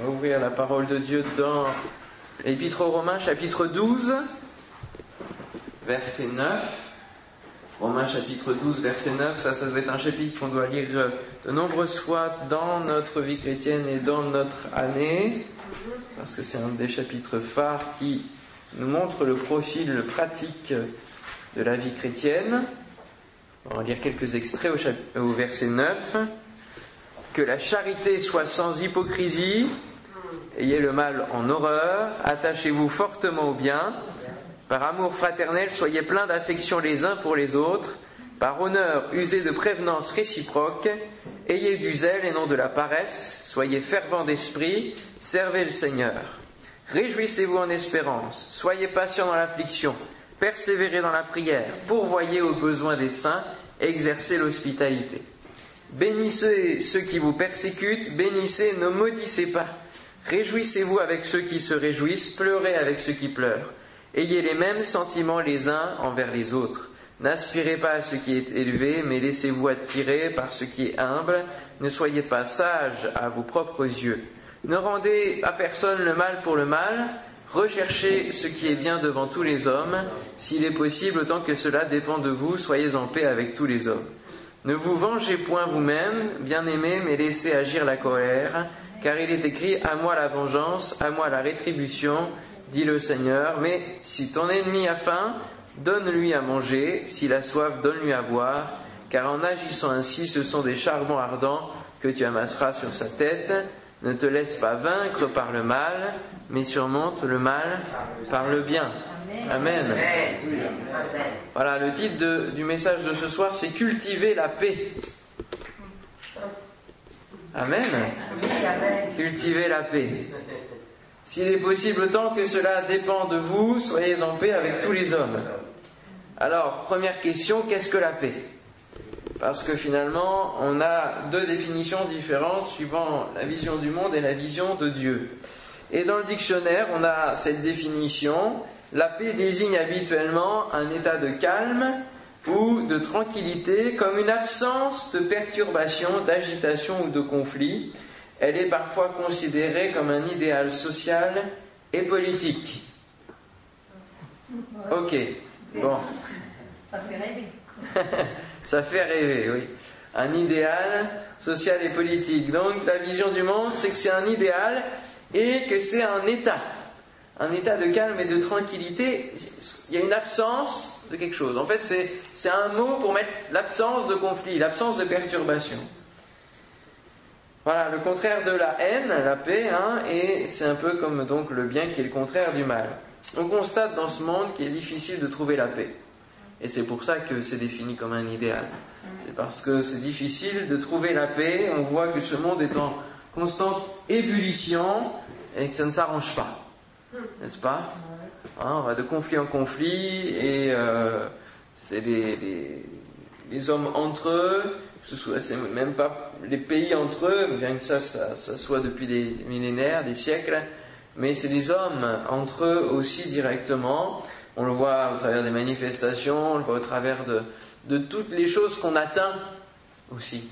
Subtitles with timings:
[0.00, 1.66] On va ouvrir la parole de Dieu dans
[2.44, 4.14] l'Épître aux Romains, chapitre 12,
[5.86, 6.92] verset 9.
[7.80, 11.12] Romains chapitre 12, verset 9, ça, ça doit être un chapitre qu'on doit lire
[11.44, 15.44] de nombreuses fois dans notre vie chrétienne et dans notre année,
[16.16, 18.24] parce que c'est un des chapitres phares qui
[18.76, 20.72] nous montre le profil pratique
[21.56, 22.62] de la vie chrétienne.
[23.70, 24.72] On va lire quelques extraits
[25.16, 26.16] au verset 9.
[27.34, 29.68] Que la charité soit sans hypocrisie,
[30.60, 33.94] ayez le mal en horreur, attachez-vous fortement au bien,
[34.68, 37.96] par amour fraternel, soyez pleins d'affection les uns pour les autres,
[38.38, 40.88] par honneur, usez de prévenance réciproque,
[41.48, 46.20] ayez du zèle et non de la paresse, soyez fervents d'esprit, servez le Seigneur.
[46.88, 49.94] Réjouissez-vous en espérance, soyez patients dans l'affliction,
[50.38, 53.44] persévérez dans la prière, pourvoyez aux besoins des saints,
[53.80, 55.22] exercez l'hospitalité.
[55.92, 59.66] Bénissez ceux qui vous persécutent, bénissez, ne maudissez pas.
[60.30, 63.72] Réjouissez-vous avec ceux qui se réjouissent, pleurez avec ceux qui pleurent.
[64.14, 66.90] Ayez les mêmes sentiments les uns envers les autres.
[67.18, 71.44] N'aspirez pas à ce qui est élevé, mais laissez-vous attirer par ce qui est humble.
[71.80, 74.22] Ne soyez pas sages à vos propres yeux.
[74.62, 77.08] Ne rendez à personne le mal pour le mal.
[77.52, 79.96] Recherchez ce qui est bien devant tous les hommes.
[80.36, 83.88] S'il est possible, autant que cela dépend de vous, soyez en paix avec tous les
[83.88, 84.06] hommes.
[84.64, 88.68] Ne vous vengez point vous-même, bien-aimés, mais laissez agir la colère,
[89.02, 92.16] car il est écrit À moi la vengeance, à moi la rétribution,
[92.72, 93.60] dit le Seigneur.
[93.60, 95.36] Mais si ton ennemi a faim,
[95.78, 98.66] donne-lui à manger, s'il a soif, donne-lui à boire,
[99.08, 101.70] car en agissant ainsi, ce sont des charbons ardents
[102.00, 103.52] que tu amasseras sur sa tête.
[104.02, 106.14] Ne te laisse pas vaincre par le mal,
[106.48, 107.80] mais surmonte le mal
[108.30, 108.90] par le bien.
[109.50, 109.94] Amen.
[111.54, 114.92] Voilà, le titre du message de ce soir, c'est Cultiver la paix.
[117.54, 117.84] Amen.
[119.16, 120.26] Cultiver la paix.
[121.24, 125.14] S'il est possible, tant que cela dépend de vous, soyez en paix avec tous les
[125.14, 125.40] hommes.
[126.38, 128.34] Alors, première question, qu'est-ce que la paix?
[129.38, 134.34] Parce que finalement, on a deux définitions différentes suivant la vision du monde et la
[134.34, 135.30] vision de Dieu.
[135.92, 138.62] Et dans le dictionnaire, on a cette définition.
[138.92, 141.86] La paix désigne habituellement un état de calme
[142.46, 147.92] ou de tranquillité comme une absence de perturbation, d'agitation ou de conflit.
[148.38, 151.34] Elle est parfois considérée comme un idéal social
[151.92, 152.82] et politique.
[154.90, 155.14] Ok,
[155.74, 155.98] bon.
[156.90, 157.46] Ça fait rêver.
[158.64, 159.68] Ça fait rêver, oui.
[160.14, 161.08] Un idéal
[161.38, 162.50] social et politique.
[162.50, 164.82] Donc la vision du monde, c'est que c'est un idéal
[165.32, 166.60] et que c'est un état.
[167.38, 169.32] Un état de calme et de tranquillité.
[169.88, 171.56] Il y a une absence quelque chose.
[171.56, 175.78] En fait, c'est un mot pour mettre l'absence de conflit, l'absence de perturbation.
[177.64, 181.50] Voilà, le contraire de la haine, la paix, hein, et c'est un peu comme donc
[181.50, 182.88] le bien qui est le contraire du mal.
[183.36, 185.94] On constate dans ce monde qu'il est difficile de trouver la paix.
[186.62, 188.66] Et c'est pour ça que c'est défini comme un idéal.
[189.24, 191.70] C'est parce que c'est difficile de trouver la paix.
[191.76, 192.94] On voit que ce monde est en
[193.34, 195.12] constante ébullition
[195.56, 196.60] et que ça ne s'arrange pas.
[197.40, 197.92] N'est-ce pas?
[198.60, 201.26] Hein, On va de conflit en conflit et euh,
[201.74, 202.84] c'est les,
[203.50, 204.62] les, hommes entre eux,
[205.04, 205.38] ce soit,
[205.74, 210.04] même pas les pays entre eux, bien que ça, ça, ça soit depuis des millénaires,
[210.04, 210.60] des siècles,
[211.16, 214.24] mais c'est les hommes entre eux aussi directement.
[214.56, 217.42] On le voit au travers des manifestations, on le voit au travers de,
[217.84, 219.34] de toutes les choses qu'on atteint
[220.10, 220.50] aussi.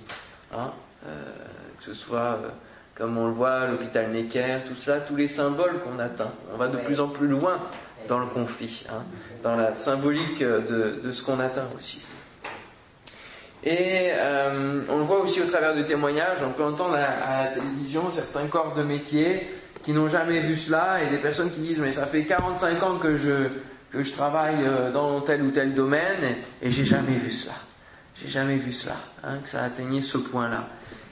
[0.52, 0.72] Hein
[1.06, 1.32] euh,
[1.78, 2.48] que ce soit, euh,
[2.98, 6.32] comme on le voit, l'hôpital Necker, tout cela, tous les symboles qu'on atteint.
[6.52, 7.58] On va de plus en plus loin
[8.08, 9.02] dans le conflit, hein,
[9.42, 12.04] dans la symbolique de, de ce qu'on atteint aussi.
[13.64, 17.44] Et euh, on le voit aussi au travers de témoignages, on peut entendre à, à
[17.44, 19.46] la télévision certains corps de métier
[19.82, 22.98] qui n'ont jamais vu cela et des personnes qui disent mais ça fait 45 ans
[22.98, 23.48] que je,
[23.92, 27.54] que je travaille euh, dans tel ou tel domaine et j'ai jamais vu cela.
[28.22, 30.68] J'ai jamais vu cela, hein, que ça atteignait ce point-là.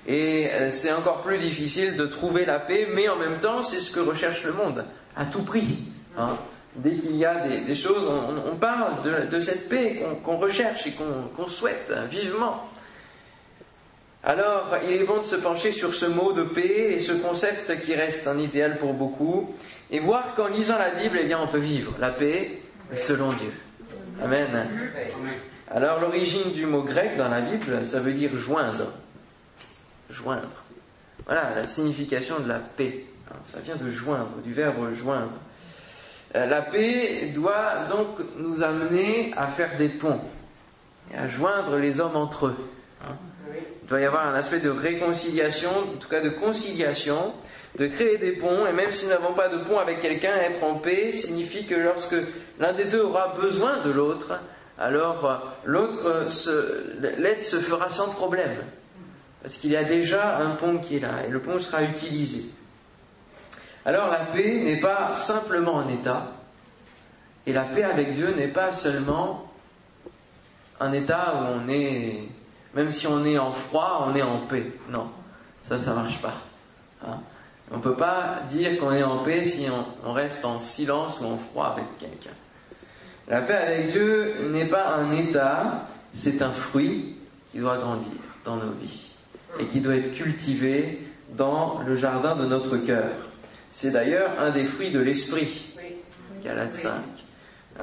[0.07, 3.81] Et euh, c'est encore plus difficile de trouver la paix, mais en même temps, c'est
[3.81, 4.85] ce que recherche le monde,
[5.17, 5.79] à tout prix.
[6.17, 6.37] Hein.
[6.77, 10.37] Dès qu'il y a des, des choses, on, on, parle de, de cette paix qu'on
[10.37, 12.69] recherche et qu'on souhaite vivement.
[14.23, 17.81] Alors, il est bon de se pencher sur ce mot de paix et ce concept
[17.81, 19.55] qui reste un idéal pour beaucoup,
[19.91, 22.59] et voir qu'en lisant la Bible, eh bien, on peut vivre la paix
[22.97, 23.53] selon Dieu.
[24.23, 24.69] Amen.
[25.71, 28.93] Alors l'origine du mot grec dans la Bible, ça veut dire joindre.
[30.11, 30.65] Joindre.
[31.25, 33.07] Voilà la signification de la paix.
[33.45, 35.33] Ça vient de joindre, du verbe joindre.
[36.35, 40.21] Euh, la paix doit donc nous amener à faire des ponts
[41.13, 42.57] et à joindre les hommes entre eux.
[43.83, 47.33] Il doit y avoir un aspect de réconciliation, en tout cas de conciliation,
[47.79, 50.65] de créer des ponts, et même si nous n'avons pas de pont avec quelqu'un, être
[50.65, 52.17] en paix signifie que lorsque
[52.59, 54.41] l'un des deux aura besoin de l'autre,
[54.79, 56.27] alors euh, l'autre,
[57.01, 58.57] l'aide se fera sans problème.
[59.47, 62.51] Parce qu'il y a déjà un pont qui est là, et le pont sera utilisé.
[63.85, 66.33] Alors la paix n'est pas simplement un état,
[67.47, 69.53] et la paix avec Dieu n'est pas seulement
[70.81, 72.25] un état où on est,
[72.75, 74.67] même si on est en froid, on est en paix.
[74.91, 75.13] Non,
[75.69, 76.43] ça, ça marche pas.
[77.07, 77.21] Hein.
[77.71, 79.69] on ne peut pas dire qu'on est en paix si
[80.05, 82.35] on, reste en silence ou en froid avec quelqu'un.
[83.29, 87.15] La paix avec Dieu n'est pas un état, c'est un fruit
[87.53, 88.11] qui doit grandir
[88.45, 89.13] dans nos vies
[89.59, 91.01] et qui doit être cultivé
[91.37, 93.11] dans le jardin de notre cœur.
[93.73, 95.67] C'est d'ailleurs un des fruits de l'esprit.
[96.45, 96.93] Galate 5.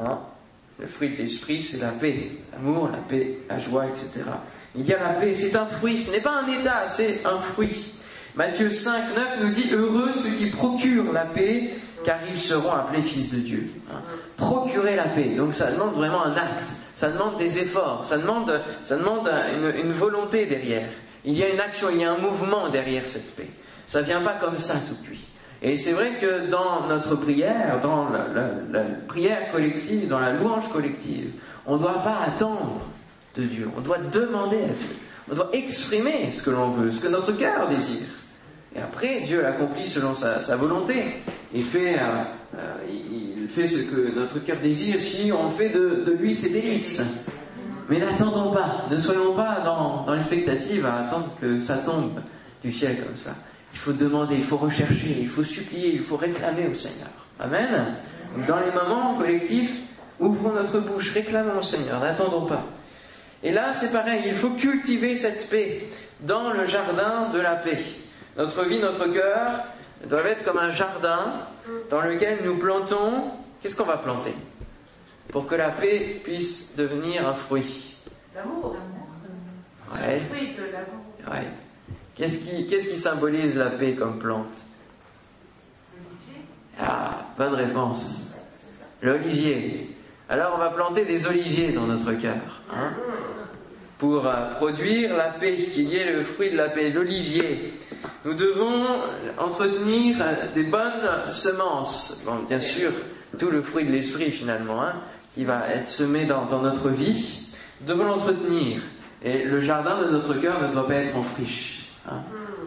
[0.02, 0.20] Hein?
[0.80, 4.22] Le fruit de l'esprit, c'est la paix, l'amour, la paix, la joie, etc.
[4.76, 7.38] Il y a la paix, c'est un fruit, ce n'est pas un état, c'est un
[7.38, 7.94] fruit.
[8.36, 11.70] Matthieu 5, 9 nous dit Heureux ceux qui procurent la paix,
[12.04, 13.70] car ils seront appelés fils de Dieu.
[13.92, 14.02] Hein.
[14.36, 18.60] Procurer la paix, donc ça demande vraiment un acte, ça demande des efforts, ça demande,
[18.84, 20.90] ça demande une, une volonté derrière.
[21.26, 23.50] Il y a une action, il y a un mouvement derrière cette paix.
[23.88, 25.26] Ça ne vient pas comme ça tout cuit.
[25.62, 31.32] Et c'est vrai que dans notre prière, dans la, prière collective, dans la louange collective,
[31.66, 32.82] on ne doit pas attendre
[33.38, 34.96] de Dieu, on doit demander à Dieu,
[35.32, 38.08] on doit exprimer ce que l'on veut, ce que notre cœur désire.
[38.76, 40.96] Et après, Dieu l'accomplit selon sa, volonté.
[41.54, 42.24] Il fait, euh,
[42.58, 47.26] euh, il fait ce que notre cœur désire si on fait de, lui ses délices.
[47.90, 52.20] Mais n'attendons pas, ne soyons pas dans, l'expectative à attendre que ça tombe
[52.64, 53.32] du ciel comme ça.
[53.74, 57.10] Il faut demander, il faut rechercher, il faut supplier, il faut réclamer au Seigneur.
[57.40, 57.94] Amen.
[58.48, 59.82] Dans les moments collectifs,
[60.20, 62.64] ouvrons notre bouche, réclamons au Seigneur, n'attendons pas.
[63.42, 65.88] Et là, c'est pareil, il faut cultiver cette paix
[66.22, 67.84] dans le jardin de la paix.
[68.38, 69.66] Notre vie, notre cœur
[70.08, 71.34] doivent être comme un jardin
[71.90, 73.32] dans lequel nous plantons.
[73.62, 74.34] Qu'est-ce qu'on va planter?
[75.30, 77.96] Pour que la paix puisse devenir un fruit.
[78.36, 78.76] L'amour.
[79.94, 80.22] Ouais.
[81.30, 81.48] Ouais.
[82.16, 84.54] Qu'est-ce qui, symbolise la paix comme plante?
[86.80, 88.36] Ah, bonne réponse.
[89.02, 89.96] L'olivier.
[90.30, 92.62] Alors on va planter des oliviers dans notre cœur.
[92.72, 92.92] Hein,
[93.98, 97.74] pour euh, produire la paix, qui est le fruit de la paix, l'olivier.
[98.26, 98.86] Nous devons
[99.38, 100.18] entretenir
[100.54, 102.24] des bonnes semences.
[102.26, 102.92] Bon, bien sûr,
[103.40, 104.94] tout le fruit de l'esprit finalement, hein,
[105.34, 107.50] qui va être semé dans, dans notre vie.
[107.88, 108.82] Devons l'entretenir.
[109.24, 111.90] Et le jardin de notre cœur ne doit pas être en friche.
[112.10, 112.22] Hein.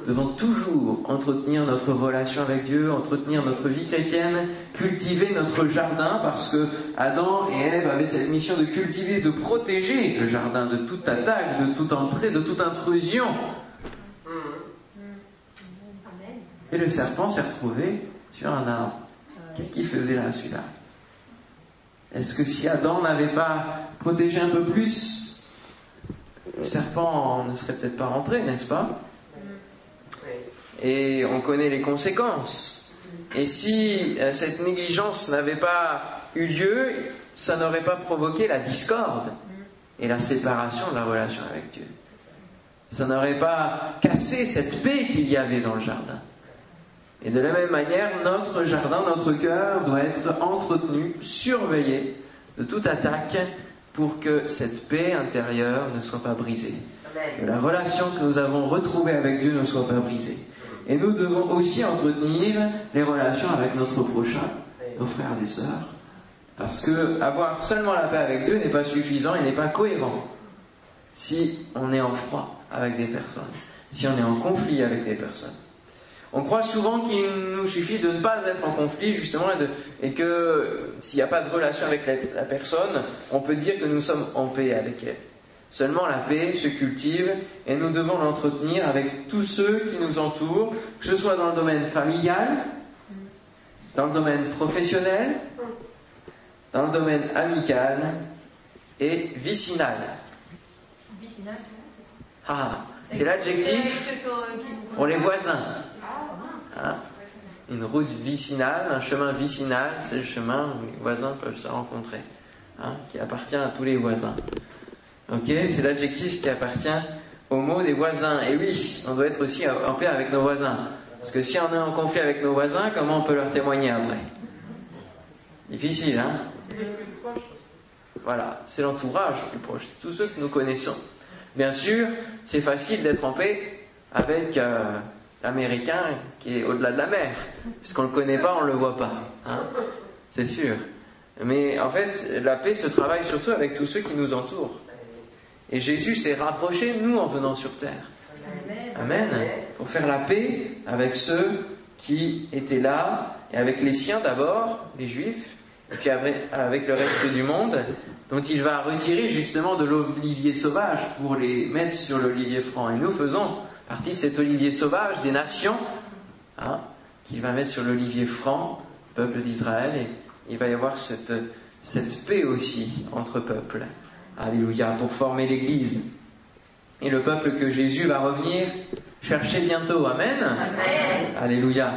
[0.06, 6.20] Nous devons toujours entretenir notre relation avec Dieu, entretenir notre vie chrétienne, cultiver notre jardin,
[6.22, 6.66] parce que
[6.96, 11.60] Adam et Ève avaient cette mission de cultiver, de protéger le jardin de toute attaque,
[11.60, 13.26] de toute entrée, de toute intrusion.
[16.72, 19.00] Et le serpent s'est retrouvé sur un arbre.
[19.56, 20.62] Qu'est-ce qu'il faisait là, celui-là?
[22.14, 25.44] Est-ce que si Adam n'avait pas protégé un peu plus,
[26.58, 29.00] le serpent ne serait peut-être pas rentré, n'est-ce pas?
[30.82, 32.94] Et on connaît les conséquences.
[33.34, 36.92] Et si euh, cette négligence n'avait pas eu lieu,
[37.34, 39.32] ça n'aurait pas provoqué la discorde
[39.98, 41.86] et la séparation de la relation avec Dieu.
[42.90, 46.20] Ça n'aurait pas cassé cette paix qu'il y avait dans le jardin.
[47.24, 52.16] Et de la même manière, notre jardin, notre cœur doit être entretenu, surveillé
[52.58, 53.38] de toute attaque
[53.92, 56.74] pour que cette paix intérieure ne soit pas brisée.
[57.40, 60.36] Que la relation que nous avons retrouvée avec Dieu ne soit pas brisée.
[60.86, 64.48] Et nous devons aussi entretenir les relations avec notre prochain,
[65.00, 65.88] nos frères et sœurs.
[66.56, 70.26] Parce que avoir seulement la paix avec Dieu n'est pas suffisant et n'est pas cohérent
[71.14, 73.42] si on est en froid avec des personnes,
[73.90, 75.54] si on est en conflit avec des personnes.
[76.36, 79.46] On croit souvent qu'il nous suffit de ne pas être en conflit, justement,
[80.02, 82.02] et, que s'il n'y a pas de relation avec
[82.34, 85.16] la personne, on peut dire que nous sommes en paix avec elle.
[85.70, 87.32] Seulement la paix se cultive
[87.66, 91.56] et nous devons l'entretenir avec tous ceux qui nous entourent, que ce soit dans le
[91.56, 92.58] domaine familial,
[93.94, 95.36] dans le domaine professionnel,
[96.74, 98.12] dans le domaine amical
[99.00, 99.96] et vicinal.
[102.46, 104.12] Ah, c'est l'adjectif
[104.94, 105.64] pour les voisins.
[106.76, 106.96] Hein?
[107.70, 112.20] Une route vicinale, un chemin vicinal, c'est le chemin où les voisins peuvent se rencontrer,
[112.80, 114.36] hein, qui appartient à tous les voisins.
[115.32, 116.88] Ok, c'est l'adjectif qui appartient
[117.50, 118.40] au mot des voisins.
[118.42, 120.90] Et oui, on doit être aussi en paix avec nos voisins.
[121.18, 123.90] Parce que si on est en conflit avec nos voisins, comment on peut leur témoigner
[123.90, 124.20] après?
[125.68, 126.42] Difficile, hein?
[128.22, 130.96] Voilà, c'est l'entourage le plus proche, tous ceux que nous connaissons.
[131.56, 132.06] Bien sûr,
[132.44, 133.80] c'est facile d'être en paix
[134.12, 135.00] avec euh,
[135.46, 137.30] l'Américain qui est au-delà de la mer.
[137.80, 139.12] Puisqu'on ne le connaît pas, on ne le voit pas.
[139.46, 139.60] Hein.
[140.34, 140.74] C'est sûr.
[141.44, 144.80] Mais en fait, la paix se travaille surtout avec tous ceux qui nous entourent.
[145.70, 148.10] Et Jésus s'est rapproché de nous en venant sur terre.
[148.96, 149.28] Amen.
[149.76, 151.64] Pour faire la paix avec ceux
[151.98, 155.50] qui étaient là, et avec les siens d'abord, les juifs,
[155.92, 157.78] et puis avec le reste du monde,
[158.30, 162.90] dont il va retirer justement de l'olivier sauvage pour les mettre sur l'olivier franc.
[162.90, 163.58] Et nous faisons
[163.88, 165.76] partie de cet olivier sauvage des nations,
[166.58, 166.80] hein,
[167.26, 168.82] qu'il va mettre sur l'olivier franc,
[169.14, 170.08] peuple d'Israël, et
[170.50, 171.32] il va y avoir cette,
[171.82, 173.84] cette paix aussi entre peuples.
[174.38, 176.12] Alléluia, pour former l'Église.
[177.00, 178.66] Et le peuple que Jésus va revenir
[179.22, 180.06] chercher bientôt.
[180.06, 180.42] Amen.
[180.42, 181.34] Amen.
[181.38, 181.92] Alléluia.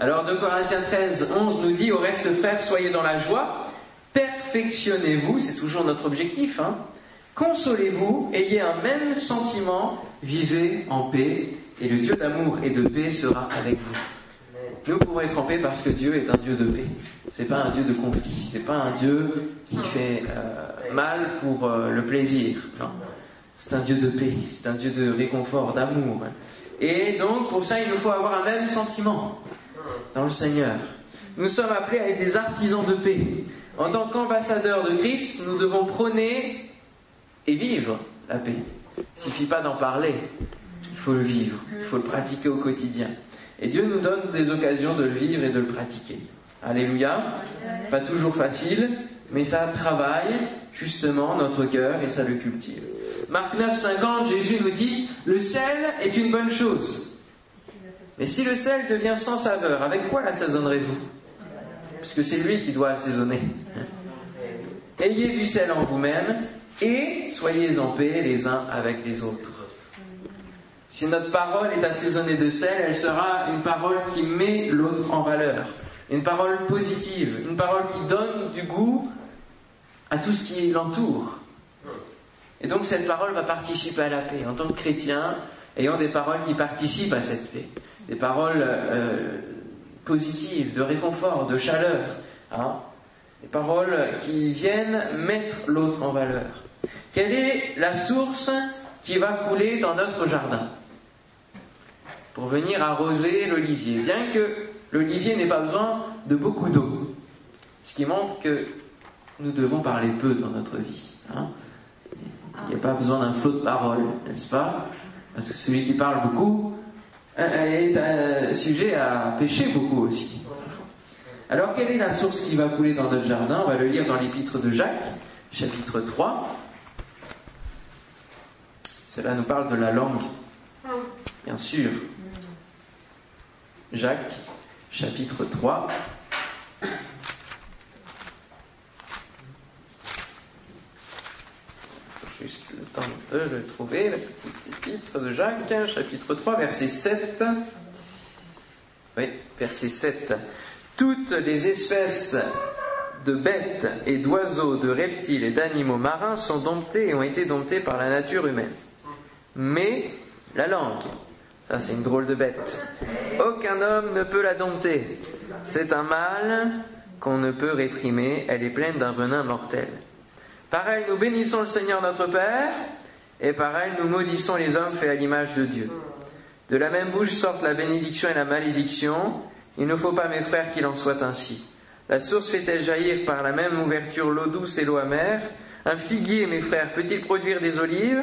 [0.00, 3.66] Alors 2 Corinthiens 13, 11 nous dit, au reste frères, soyez dans la joie,
[4.12, 6.76] perfectionnez-vous, c'est toujours notre objectif, hein.
[7.34, 13.12] consolez-vous, ayez un même sentiment, vivez en paix, et le Dieu d'amour et de paix
[13.12, 13.96] sera avec vous.
[14.88, 16.86] Nous pouvons être en paix parce que Dieu est un Dieu de paix.
[17.30, 18.48] C'est pas un Dieu de conflit.
[18.50, 22.56] C'est pas un Dieu qui fait euh, mal pour euh, le plaisir.
[22.80, 22.86] Non.
[23.54, 24.32] C'est un Dieu de paix.
[24.48, 26.22] C'est un Dieu de réconfort, d'amour.
[26.80, 29.38] Et donc, pour ça, il nous faut avoir un même sentiment
[30.14, 30.76] dans le Seigneur.
[31.36, 33.20] Nous sommes appelés à être des artisans de paix.
[33.76, 36.70] En tant qu'ambassadeurs de Christ, nous devons prôner
[37.46, 37.98] et vivre
[38.28, 38.56] la paix.
[38.98, 40.14] Il suffit pas d'en parler,
[40.82, 43.08] il faut le vivre, il faut le pratiquer au quotidien.
[43.60, 46.18] Et Dieu nous donne des occasions de le vivre et de le pratiquer.
[46.62, 47.40] Alléluia.
[47.90, 48.90] Pas toujours facile,
[49.32, 50.34] mais ça travaille
[50.72, 52.82] justement notre cœur et ça le cultive.
[53.28, 57.18] Marc 9, 50, Jésus nous dit, le sel est une bonne chose.
[58.18, 60.96] Mais si le sel devient sans saveur, avec quoi l'assaisonnerez-vous?
[62.00, 63.40] Puisque c'est lui qui doit assaisonner.
[64.98, 66.42] Ayez du sel en vous-même
[66.82, 69.50] et soyez en paix les uns avec les autres.
[70.88, 75.22] Si notre parole est assaisonnée de sel, elle sera une parole qui met l'autre en
[75.22, 75.66] valeur,
[76.10, 79.10] une parole positive, une parole qui donne du goût
[80.10, 81.38] à tout ce qui l'entoure.
[82.60, 84.44] Et donc cette parole va participer à la paix.
[84.48, 85.36] En tant que chrétien,
[85.76, 87.68] ayant des paroles qui participent à cette paix
[88.08, 89.38] des paroles euh,
[90.04, 92.06] positives, de réconfort, de chaleur,
[92.50, 92.76] hein,
[93.42, 96.46] des paroles qui viennent mettre l'autre en valeur.
[97.12, 98.50] Quelle est la source
[99.04, 100.68] qui va couler dans notre jardin
[102.34, 107.14] pour venir arroser l'olivier Bien que l'olivier n'ait pas besoin de beaucoup d'eau,
[107.82, 108.66] ce qui montre que
[109.40, 111.14] nous devons parler peu dans notre vie.
[111.34, 111.48] Hein.
[112.64, 114.86] Il n'y a pas besoin d'un flot de paroles, n'est-ce pas?
[115.34, 116.74] Parce que celui qui parle beaucoup,
[117.38, 120.42] est un sujet à pêcher beaucoup aussi.
[121.48, 123.62] Alors quelle est la source qui va couler dans notre jardin?
[123.64, 125.04] On va le lire dans l'épître de Jacques,
[125.52, 126.48] chapitre 3.
[129.20, 130.20] Cela nous parle de la langue,
[131.44, 131.90] bien sûr.
[133.92, 134.32] Jacques,
[134.92, 135.88] chapitre 3.
[142.40, 147.42] juste le temps de le trouver, la petite épître de Jacques, chapitre 3, verset 7.
[149.16, 150.34] Oui, verset 7.
[150.96, 152.36] Toutes les espèces
[153.26, 157.80] de bêtes et d'oiseaux, de reptiles et d'animaux marins sont domptées et ont été domptées
[157.80, 158.70] par la nature humaine.
[159.60, 160.08] Mais
[160.54, 161.02] la langue,
[161.68, 162.80] ça c'est une drôle de bête,
[163.44, 165.18] aucun homme ne peut la dompter.
[165.64, 166.70] C'est un mal
[167.18, 169.88] qu'on ne peut réprimer, elle est pleine d'un venin mortel.
[170.70, 172.70] Pareil, nous bénissons le Seigneur notre Père,
[173.40, 175.90] et pareil, nous maudissons les hommes faits à l'image de Dieu.
[176.70, 179.42] De la même bouche sortent la bénédiction et la malédiction.
[179.76, 181.74] Il ne faut pas, mes frères, qu'il en soit ainsi.
[182.08, 185.40] La source fait-elle jaillir par la même ouverture l'eau douce et l'eau amère?
[185.84, 188.22] Un figuier, mes frères, peut-il produire des olives?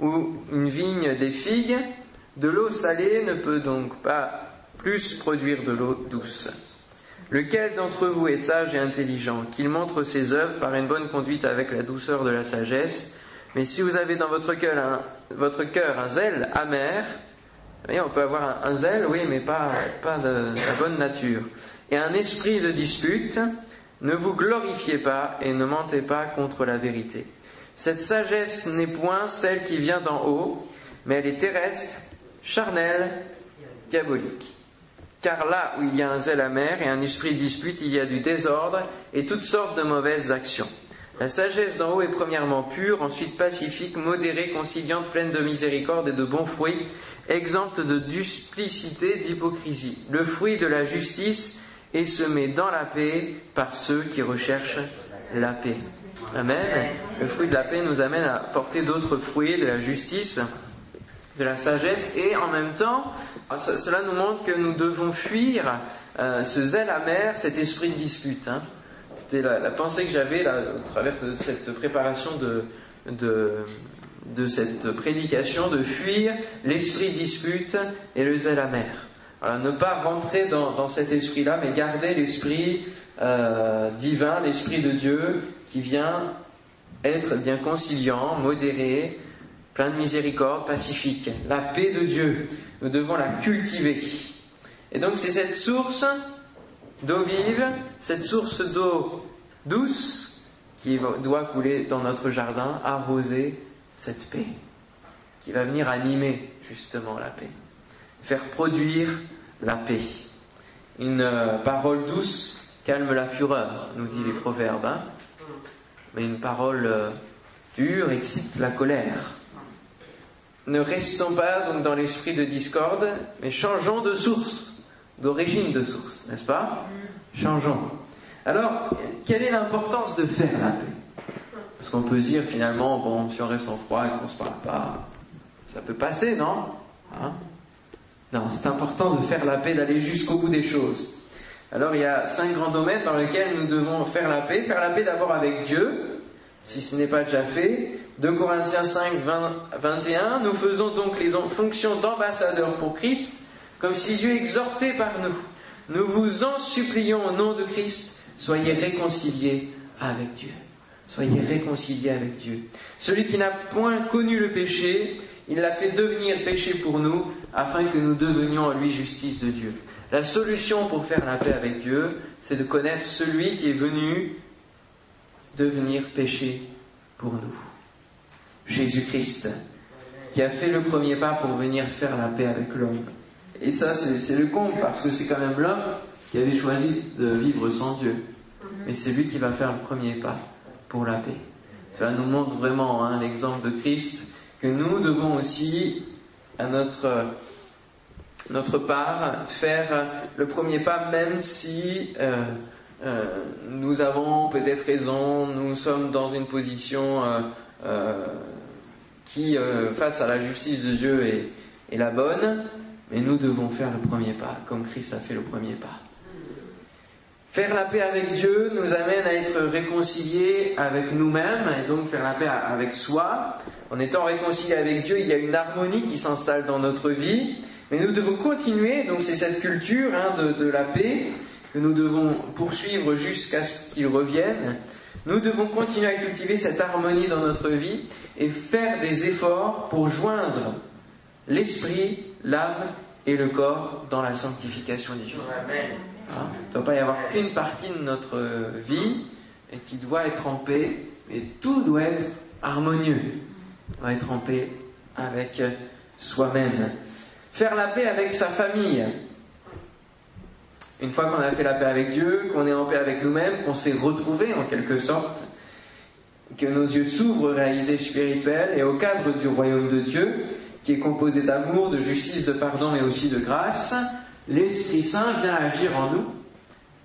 [0.00, 1.78] Ou une vigne des figues
[2.36, 4.42] De l'eau salée ne peut donc pas
[4.78, 6.48] plus produire de l'eau douce.
[7.30, 11.44] Lequel d'entre vous est sage et intelligent, qu'il montre ses œuvres par une bonne conduite
[11.44, 13.18] avec la douceur de la sagesse
[13.54, 17.04] Mais si vous avez dans votre cœur un, zèle amer,
[17.84, 19.72] voyez, on peut avoir un, zèle, oui, mais pas,
[20.02, 21.40] pas de, la bonne nature,
[21.90, 23.40] et un esprit de dispute,
[24.02, 27.26] ne vous glorifiez pas et ne mentez pas contre la vérité.
[27.76, 30.66] Cette sagesse n'est point celle qui vient d'en haut,
[31.04, 32.00] mais elle est terrestre,
[32.42, 33.26] charnelle,
[33.90, 34.52] diabolique.
[35.20, 37.88] Car là où il y a un zèle amer et un esprit de dispute, il
[37.88, 40.68] y a du désordre et toutes sortes de mauvaises actions.
[41.18, 46.12] La sagesse d'en haut est premièrement pure, ensuite pacifique, modérée, conciliante, pleine de miséricorde et
[46.12, 46.86] de bons fruits,
[47.28, 49.98] exempte de duplicité, d'hypocrisie.
[50.10, 51.62] Le fruit de la justice
[51.94, 54.80] est semé dans la paix par ceux qui recherchent
[55.34, 55.76] la paix.
[56.34, 56.88] Amen.
[57.20, 60.40] Le fruit de la paix nous amène à porter d'autres fruits de la justice
[61.38, 63.12] de la sagesse et en même temps,
[63.58, 65.80] cela nous montre que nous devons fuir
[66.18, 68.48] euh, ce zèle amer, cet esprit de dispute.
[68.48, 68.62] Hein.
[69.16, 72.64] C'était la, pensée que j'avais au travers de cette préparation de,
[73.10, 73.52] de,
[74.34, 77.76] de cette prédication, de fuir l'esprit de dispute
[78.14, 78.86] et le zèle amer.
[79.42, 82.86] Ne pas rentrer dans, dans cet esprit-là, mais garder l'esprit
[83.20, 86.32] euh, divin, l'esprit de Dieu qui vient
[87.04, 89.20] être bien conciliant, modéré,
[89.74, 91.30] plein de miséricorde, pacifique.
[91.48, 92.48] La paix de Dieu,
[92.82, 94.02] nous devons la cultiver.
[94.92, 96.04] Et donc c'est cette source
[97.02, 97.64] d'eau vive,
[98.00, 99.24] cette source d'eau
[99.66, 100.44] douce
[100.82, 103.60] qui doit couler dans notre jardin, arroser
[103.96, 104.46] cette paix,
[105.40, 107.50] qui va venir animer justement la paix,
[108.22, 109.08] faire produire
[109.62, 110.00] la paix.
[110.98, 115.00] Une euh, parole douce calme la fureur, nous dit les proverbes, hein.
[116.14, 117.10] mais une parole euh,
[117.76, 119.32] dure excite la colère.
[120.66, 123.08] Ne restons pas donc dans l'esprit de discorde,
[123.42, 124.72] mais changeons de source,
[125.18, 126.86] d'origine de source, n'est-ce pas?
[127.34, 127.90] Changeons.
[128.44, 128.90] Alors,
[129.26, 130.86] quelle est l'importance de faire la paix?
[131.78, 134.36] Parce qu'on peut dire finalement, bon, si on reste en froid et qu'on ne se
[134.36, 135.08] parle pas,
[135.72, 136.66] ça peut passer, non?
[137.14, 137.32] Hein?
[138.50, 141.14] C'est important de faire la paix, d'aller jusqu'au bout des choses.
[141.72, 144.62] Alors il y a cinq grands domaines dans lesquels nous devons faire la paix.
[144.62, 146.20] Faire la paix d'abord avec Dieu,
[146.64, 147.98] si ce n'est pas déjà fait.
[148.18, 149.12] 2 Corinthiens 5,
[149.82, 153.44] 21, nous faisons donc les fonctions d'ambassadeurs pour Christ,
[153.78, 155.36] comme si Dieu exhortait par nous.
[155.94, 159.68] Nous vous en supplions au nom de Christ, soyez réconciliés
[160.00, 160.50] avec Dieu.
[161.08, 162.60] Soyez réconciliés avec Dieu.
[162.98, 167.86] Celui qui n'a point connu le péché, il l'a fait devenir péché pour nous, afin
[167.86, 169.74] que nous devenions en lui justice de Dieu.
[170.12, 174.36] La solution pour faire la paix avec Dieu, c'est de connaître celui qui est venu
[175.56, 176.62] devenir péché
[177.16, 177.56] pour nous.
[178.66, 179.48] Jésus-Christ,
[180.32, 183.04] qui a fait le premier pas pour venir faire la paix avec l'homme.
[183.62, 185.82] Et ça, c'est le comble, parce que c'est quand même l'homme
[186.30, 188.16] qui avait choisi de vivre sans Dieu.
[188.86, 190.36] Mais c'est lui qui va faire le premier pas
[190.90, 191.36] pour la paix.
[191.98, 196.04] Cela nous montre vraiment hein, l'exemple de Christ, que nous devons aussi,
[196.58, 197.26] à notre,
[198.50, 202.44] notre part, faire le premier pas, même si euh,
[203.04, 207.22] euh, nous avons peut-être raison, nous sommes dans une position
[207.84, 208.26] euh,
[209.26, 212.64] qui, euh, face à la justice de Dieu, est, la bonne,
[213.10, 216.05] mais nous devons faire le premier pas, comme Christ a fait le premier pas.
[217.56, 222.22] Faire la paix avec Dieu nous amène à être réconciliés avec nous-mêmes et donc faire
[222.22, 223.56] la paix avec soi.
[223.90, 227.56] En étant réconciliés avec Dieu, il y a une harmonie qui s'installe dans notre vie,
[227.90, 231.28] mais nous devons continuer, donc c'est cette culture hein, de, de, la paix
[231.72, 234.76] que nous devons poursuivre jusqu'à ce qu'il revienne.
[235.24, 238.02] Nous devons continuer à cultiver cette harmonie dans notre vie
[238.36, 240.74] et faire des efforts pour joindre
[241.48, 242.92] l'esprit, l'âme
[243.26, 245.40] et le corps dans la sanctification divine.
[246.30, 246.46] Hein?
[246.52, 248.38] Il ne doit pas y avoir qu'une partie de notre
[248.86, 249.26] vie
[249.72, 250.96] et qui doit être en paix,
[251.28, 252.24] mais tout doit être
[252.62, 253.20] harmonieux,
[254.00, 254.68] doit être en paix
[255.16, 255.60] avec
[256.18, 256.90] soi-même.
[257.52, 259.04] Faire la paix avec sa famille.
[261.00, 263.64] Une fois qu'on a fait la paix avec Dieu, qu'on est en paix avec nous-mêmes,
[263.64, 265.42] qu'on s'est retrouvé en quelque sorte,
[266.56, 270.44] que nos yeux s'ouvrent aux réalités spirituelles et au cadre du royaume de Dieu,
[270.86, 273.92] qui est composé d'amour, de justice, de pardon, mais aussi de grâce,
[274.48, 276.26] l'Esprit Saint vient agir en nous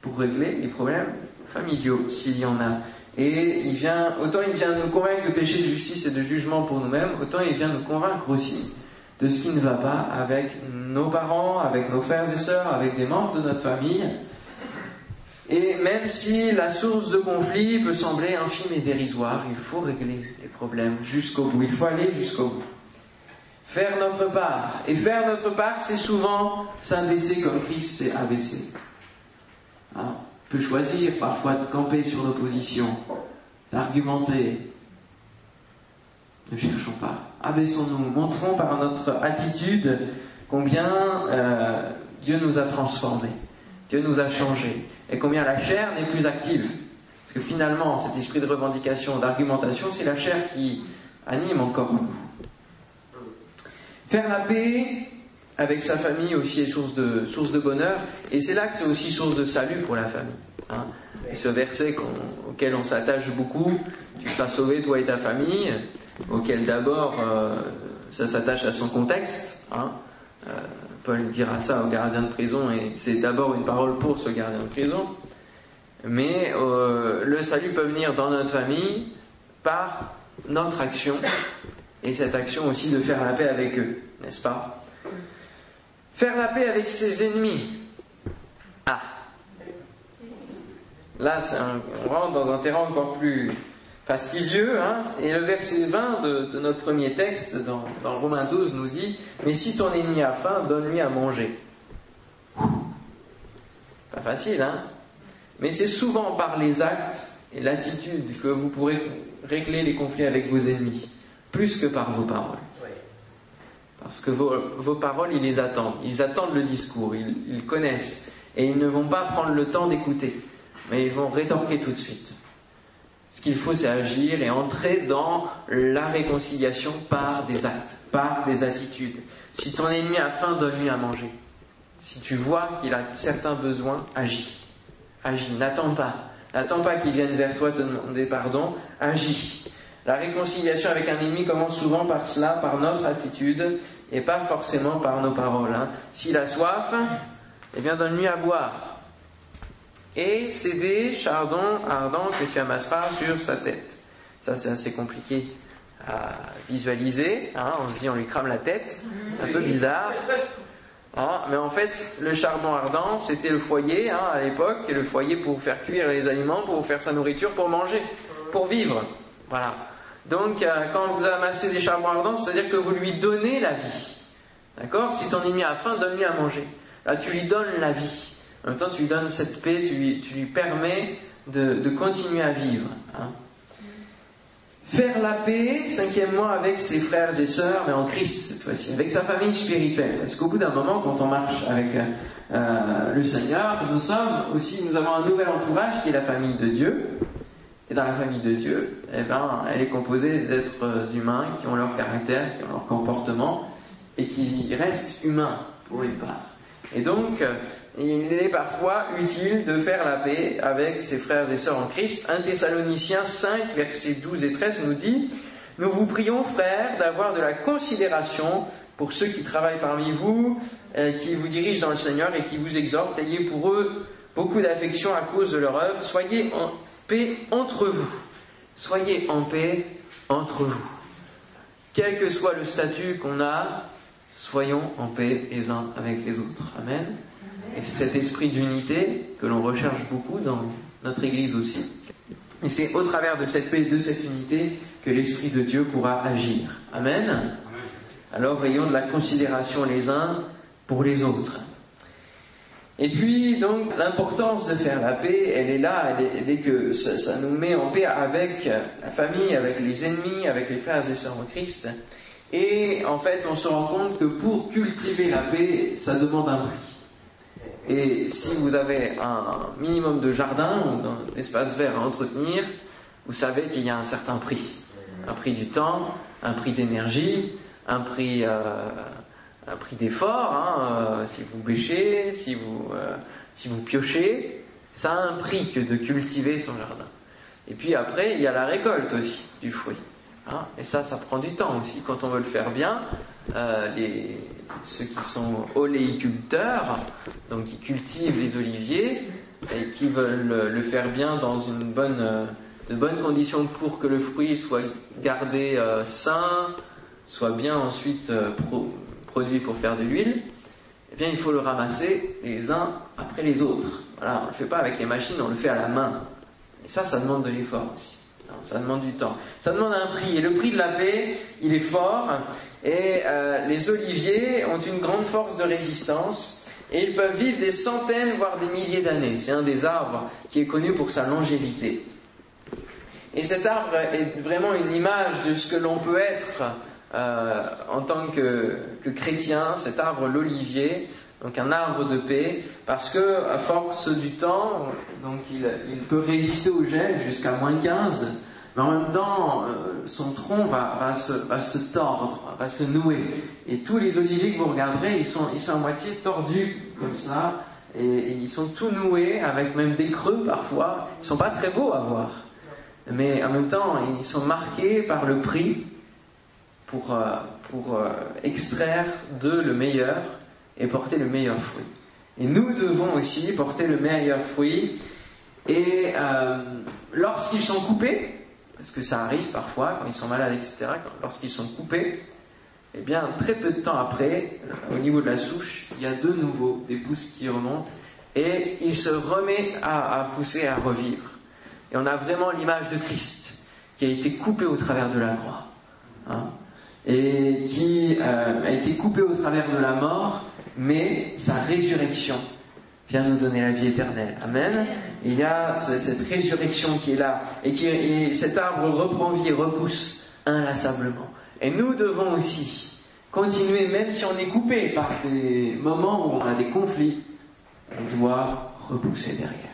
[0.01, 1.07] pour régler les problèmes
[1.47, 2.77] familiaux, s'il y en a.
[3.17, 6.61] Et il vient, autant il vient nous convaincre de péché, de justice et de jugement
[6.61, 8.75] pour nous-mêmes, autant il vient nous convaincre aussi
[9.19, 12.95] de ce qui ne va pas avec nos parents, avec nos frères et sœurs, avec
[12.97, 14.03] des membres de notre famille,
[15.49, 20.21] et même si la source de conflit peut sembler infime et dérisoire, il faut régler
[20.39, 21.63] les problèmes jusqu'au bout.
[21.63, 22.63] Il faut aller jusqu'au bout.
[23.71, 24.83] Faire notre part.
[24.85, 28.73] Et faire notre part, c'est souvent s'abaisser comme Christ s'est abaissé.
[29.95, 30.07] Hein?
[30.09, 32.85] On peut choisir parfois de camper sur l'opposition,
[33.71, 34.73] d'argumenter.
[36.51, 37.19] Ne cherchons pas.
[37.41, 38.09] Abaissons-nous.
[38.09, 40.09] Montrons par notre attitude
[40.49, 43.29] combien euh, Dieu nous a transformés.
[43.89, 46.69] Dieu nous a changés et combien la chair n'est plus active.
[47.23, 50.83] Parce que finalement, cet esprit de revendication, d'argumentation, c'est la chair qui
[51.25, 52.09] anime encore nous.
[54.11, 54.85] Faire la paix
[55.57, 58.85] avec sa famille aussi est source de, source de bonheur, et c'est là que c'est
[58.85, 60.35] aussi source de salut pour la famille.
[60.69, 60.85] Hein.
[61.33, 61.95] ce verset
[62.49, 63.71] auquel on s'attache beaucoup,
[64.19, 65.71] tu seras sauvé toi et ta famille,
[66.29, 67.55] auquel d'abord euh,
[68.11, 69.65] ça s'attache à son contexte.
[69.71, 69.91] Hein.
[70.49, 70.51] Euh,
[71.05, 74.59] Paul dira ça au gardien de prison et c'est d'abord une parole pour ce gardien
[74.59, 75.07] de prison.
[76.03, 79.13] Mais euh, le salut peut venir dans notre famille
[79.63, 80.15] par
[80.49, 81.15] notre action
[82.03, 84.01] et cette action aussi de faire la paix avec eux.
[84.23, 84.83] n'est-ce pas
[86.13, 87.73] Faire la paix avec ses ennemis.
[88.85, 89.01] Ah
[91.19, 91.41] Là,
[92.05, 93.51] on rentre dans un terrain encore plus
[94.05, 94.79] fastidieux.
[94.81, 99.17] Hein et le verset 20 de, notre premier texte dans, dans Romains 12 nous dit
[99.45, 101.57] Mais si ton ennemi a faim, donne-lui à manger.
[104.11, 104.83] Pas facile, hein
[105.59, 108.99] Mais c'est souvent par les actes et l'attitude que vous pourrez
[109.47, 111.09] régler les conflits avec vos ennemis,
[111.51, 112.57] plus que par vos paroles.
[114.01, 115.97] Parce que vos, paroles, ils les attendent.
[116.03, 118.31] Ils attendent le discours, ils, ils connaissent.
[118.57, 120.41] Et ils ne vont pas prendre le temps d'écouter
[120.91, 122.33] mais ils vont rétorquer tout de suite.
[123.31, 128.63] Ce qu'il faut, c'est agir et entrer dans la réconciliation par des actes, par des
[128.63, 129.21] attitudes.
[129.53, 131.31] Si ton ennemi a faim, donne-lui à manger.
[132.01, 134.65] Si tu vois qu'il a certains besoins, agis.
[135.23, 136.15] Agis, n'attends pas.
[136.53, 139.65] N'attends pas qu'il vienne vers toi te demander pardon, agis.
[140.05, 143.79] La réconciliation avec un ennemi commence souvent par cela, par notre attitude,
[144.11, 145.73] et pas forcément par nos paroles.
[145.73, 145.89] Hein.
[146.13, 146.93] S'il a soif,
[147.77, 148.91] eh bien donne-lui à boire
[150.15, 153.97] et c'est des chardons ardents que tu amasseras sur sa tête.
[154.41, 155.47] Ça, c'est assez compliqué
[156.05, 156.33] à
[156.69, 157.51] visualiser.
[157.55, 157.71] Hein.
[157.81, 158.99] On se dit, on lui crame la tête.
[159.41, 160.11] Un peu bizarre.
[161.15, 161.41] Hein.
[161.49, 165.81] Mais en fait, le charbon ardent, c'était le foyer à l'époque, le foyer pour faire
[165.83, 168.01] cuire les aliments, pour faire sa nourriture, pour manger,
[168.51, 169.05] pour vivre.
[169.49, 169.73] Voilà.
[170.29, 174.17] Donc, euh, quand vous amassez des charbons ardents, c'est-à-dire que vous lui donnez la vie.
[174.79, 176.67] D'accord Si ton ennemi a faim, donne-lui à manger.
[177.05, 178.35] Là, tu lui donnes la vie.
[178.63, 182.89] En même temps, tu lui donnes cette paix, tu lui, permets de, continuer à vivre.
[183.17, 183.29] Hein.
[184.85, 189.09] Faire la paix, cinquièmement, avec ses frères et sœurs, mais en Christ cette fois-ci, avec
[189.09, 190.19] sa famille spirituelle.
[190.19, 191.87] Parce qu'au bout d'un moment, quand on marche avec
[192.51, 196.55] euh, le Seigneur, nous sommes aussi, nous avons un nouvel entourage qui est la famille
[196.55, 197.09] de Dieu.
[197.91, 201.75] Et dans la famille de Dieu, eh ben, elle est composée d'êtres humains qui ont
[201.75, 203.67] leur caractère, qui ont leur comportement,
[204.17, 206.55] et qui restent humains pour une part.
[206.95, 207.43] Et donc,
[207.99, 212.29] il est parfois utile de faire la paix avec ses frères et sœurs en Christ.
[212.29, 215.29] 1 Thessaloniciens 5, versets 12 et 13 nous dit
[215.77, 220.61] Nous vous prions, frères, d'avoir de la considération pour ceux qui travaillent parmi vous,
[220.97, 223.19] euh, qui vous dirigent dans le Seigneur et qui vous exhortent.
[223.19, 226.03] Ayez pour eux beaucoup d'affection à cause de leur œuvre.
[226.03, 226.71] Soyez en
[227.07, 228.09] paix entre vous.
[228.75, 229.85] Soyez en paix
[230.29, 230.91] entre vous.
[231.93, 233.83] Quel que soit le statut qu'on a,
[234.37, 236.71] soyons en paix les uns avec les autres.
[236.79, 237.15] Amen.
[237.75, 240.65] Et c'est cet esprit d'unité que l'on recherche beaucoup dans
[241.03, 242.01] notre Église aussi.
[242.63, 245.83] Et c'est au travers de cette paix et de cette unité que l'Esprit de Dieu
[245.83, 246.79] pourra agir.
[246.93, 247.57] Amen.
[248.33, 250.43] Alors ayons de la considération les uns
[250.87, 251.59] pour les autres.
[253.03, 257.39] Et puis, donc, l'importance de faire la paix, elle est là, elle est, que ça,
[257.39, 261.35] nous met en paix avec la famille, avec les ennemis, avec les frères et sœurs
[261.39, 261.89] en Christ.
[262.53, 266.57] Et en fait, on se rend compte que pour cultiver la paix, ça demande un
[266.57, 266.91] prix.
[267.89, 272.63] Et si vous avez un minimum de jardin ou d'espace vert à entretenir,
[273.25, 274.75] vous savez qu'il y a un certain prix.
[275.27, 277.53] Un prix du temps, un prix d'énergie,
[277.87, 278.89] un prix, euh,
[279.67, 280.53] un prix d'effort.
[280.53, 283.17] Hein, euh, si vous bêchez, si vous, euh,
[283.55, 287.07] si vous piochez, ça a un prix que de cultiver son jardin.
[287.67, 289.97] Et puis après, il y a la récolte aussi du fruit.
[290.47, 292.01] Hein, et ça, ça prend du temps aussi.
[292.05, 292.99] Quand on veut le faire bien,
[293.95, 294.37] les,
[294.83, 296.99] ceux qui sont oléiculteurs,
[297.49, 299.29] donc qui cultivent les oliviers
[299.73, 302.47] et qui veulent le faire bien dans une bonne,
[302.91, 304.83] de bonnes conditions pour que le fruit soit
[305.23, 306.75] gardé euh, sain,
[307.27, 308.51] soit bien ensuite euh,
[309.31, 310.43] produit pour faire de l'huile,
[311.11, 314.03] eh bien il faut le ramasser les uns après les autres.
[314.17, 316.21] Voilà, on ne le fait pas avec les machines, on le fait à la main.
[316.85, 318.17] Et ça, ça demande de l'effort aussi.
[318.65, 319.37] Ça demande du temps.
[319.59, 320.37] Ça demande un prix.
[320.37, 322.29] Et le prix de la paix, il est fort.
[322.83, 327.71] Et euh, les oliviers ont une grande force de résistance et ils peuvent vivre des
[327.71, 329.37] centaines, voire des milliers d'années.
[329.39, 332.05] C'est un des arbres qui est connu pour sa longévité.
[333.33, 336.63] Et cet arbre est vraiment une image de ce que l'on peut être
[337.13, 338.77] euh, en tant que,
[339.15, 341.09] chrétien, cet arbre l'olivier,
[341.43, 344.87] donc un arbre de paix, parce que à force du temps,
[345.23, 345.63] donc il,
[346.09, 348.39] peut résister au gel jusqu'à moins 15,
[348.75, 353.25] mais en même temps, euh, son tronc va, se, tordre, va se nouer.
[353.67, 357.55] Et tous les oliviers que vous regarderez, ils sont, ils à moitié tordus comme ça,
[357.97, 361.09] et, ils sont tout noués, avec même des creux parfois.
[361.21, 362.29] Ils sont pas très beaux à voir.
[363.11, 365.85] Mais en même temps, ils sont marqués par le prix
[366.91, 367.37] pour, euh,
[367.73, 368.09] euh,
[368.43, 369.05] extraire
[369.41, 370.17] de le meilleur
[370.77, 371.85] et porter le meilleur fruit.
[372.37, 374.99] Et nous devons aussi porter le meilleur fruit.
[375.67, 376.13] Et
[377.13, 378.29] lorsqu'ils sont coupés,
[378.75, 380.87] parce que ça arrive parfois, quand ils sont malades, etc.,
[381.21, 382.23] lorsqu'ils sont coupés,
[382.93, 384.59] Eh bien, très peu de temps après,
[384.91, 387.89] au niveau de la souche, il y a de nouveau des pousses qui remontent
[388.35, 391.23] et il se remet à, pousser, à revivre.
[391.91, 395.35] Et on a vraiment l'image de Christ qui a été coupé au travers de la
[395.35, 395.67] croix.
[396.29, 396.49] Hein,
[397.05, 400.45] et qui euh, a été coupé au travers de la mort,
[400.77, 402.35] mais sa résurrection
[403.09, 404.37] vient nous donner la vie éternelle.
[404.41, 404.85] Amen.
[405.25, 409.49] il y a cette résurrection qui est là, et, qui, et cet arbre reprend vie
[409.49, 411.27] et repousse inlassablement.
[411.59, 412.99] Et nous devons aussi
[413.31, 417.19] continuer, même si on est coupé par des moments où on a des conflits,
[417.91, 419.71] on doit repousser derrière.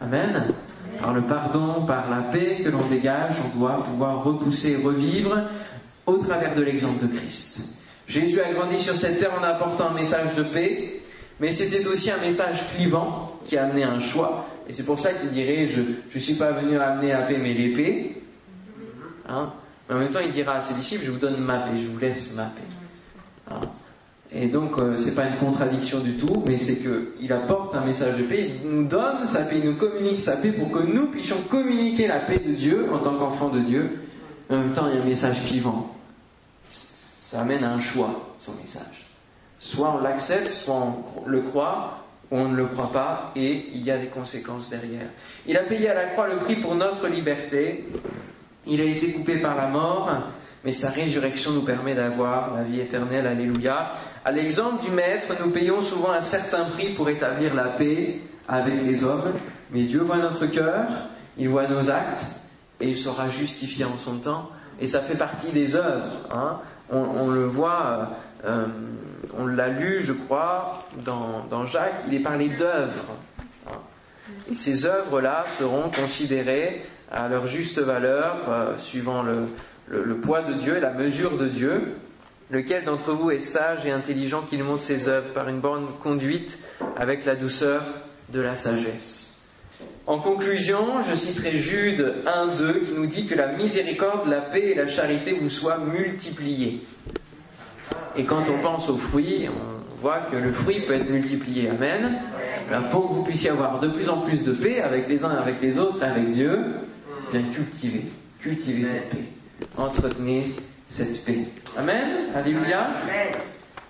[0.00, 0.52] Amen.
[1.00, 5.36] Par le pardon, par la paix que l'on dégage, on doit pouvoir repousser et revivre
[6.06, 7.78] au travers de l'exemple de Christ.
[8.08, 10.98] Jésus a grandi sur cette terre en apportant un message de paix,
[11.40, 14.46] mais c'était aussi un message clivant qui a amené un choix.
[14.68, 15.80] Et c'est pour ça qu'il dirait, je
[16.14, 18.22] ne suis pas venu amener la paix mais l'épée.
[19.28, 19.52] Hein
[19.88, 21.88] mais en même temps, il dira à ses disciples, je vous donne ma paix, je
[21.88, 22.62] vous laisse ma paix.
[23.50, 23.60] Hein
[24.34, 28.16] et donc, euh, c'est pas une contradiction du tout, mais c'est qu'il apporte un message
[28.16, 31.08] de paix, il nous donne sa paix, il nous communique sa paix pour que nous
[31.08, 34.01] puissions communiquer la paix de Dieu en tant qu'enfants de Dieu.
[34.52, 35.90] En même temps, il y a un message clivant.
[36.70, 39.06] Ça amène à un choix, son message.
[39.58, 43.82] Soit on l'accepte, soit on le croit, ou on ne le croit pas, et il
[43.82, 45.06] y a des conséquences derrière.
[45.46, 47.88] Il a payé à la croix le prix pour notre liberté,
[48.66, 50.10] il a été coupé par la mort,
[50.64, 53.26] mais sa résurrection nous permet d'avoir la vie éternelle.
[53.26, 53.92] Alléluia.
[54.22, 58.74] À l'exemple du Maître, nous payons souvent un certain prix pour établir la paix avec
[58.84, 59.32] les hommes,
[59.70, 60.84] mais Dieu voit notre cœur,
[61.38, 62.41] il voit nos actes,
[62.80, 64.50] et il sera justifié en son temps.
[64.80, 66.28] Et ça fait partie des œuvres.
[66.32, 66.58] Hein.
[66.90, 68.10] On, le voit,
[68.44, 68.66] euh,
[69.38, 73.16] on l'a lu, je crois, dans, Jacques, il est parlé d'œuvres.
[73.66, 73.78] Hein.
[74.50, 80.76] Et ces œuvres-là seront considérées à leur juste valeur, euh, suivant le, poids de Dieu
[80.76, 81.94] et la mesure de Dieu.
[82.50, 86.58] Lequel d'entre vous est sage et intelligent qu'il montre ses œuvres par une bonne conduite
[86.96, 87.82] avec la douceur
[88.28, 89.21] de la sagesse?
[90.06, 94.74] En conclusion, je citerai Jude 1.2 qui nous dit que la miséricorde, la paix et
[94.74, 96.82] la charité vous soient multipliées.
[98.16, 101.70] Et quand on pense aux fruits, on voit que le fruit peut être multiplié.
[101.70, 102.18] Amen.
[102.90, 105.62] pour que vous puissiez avoir de plus en plus de paix avec les uns, avec
[105.62, 106.58] les autres, avec Dieu,
[107.30, 108.04] bien cultiver,
[108.40, 109.68] cultiver cette paix.
[109.76, 110.54] Entretenez
[110.88, 111.44] cette paix.
[111.78, 112.08] Amen.
[112.34, 112.90] Alléluia.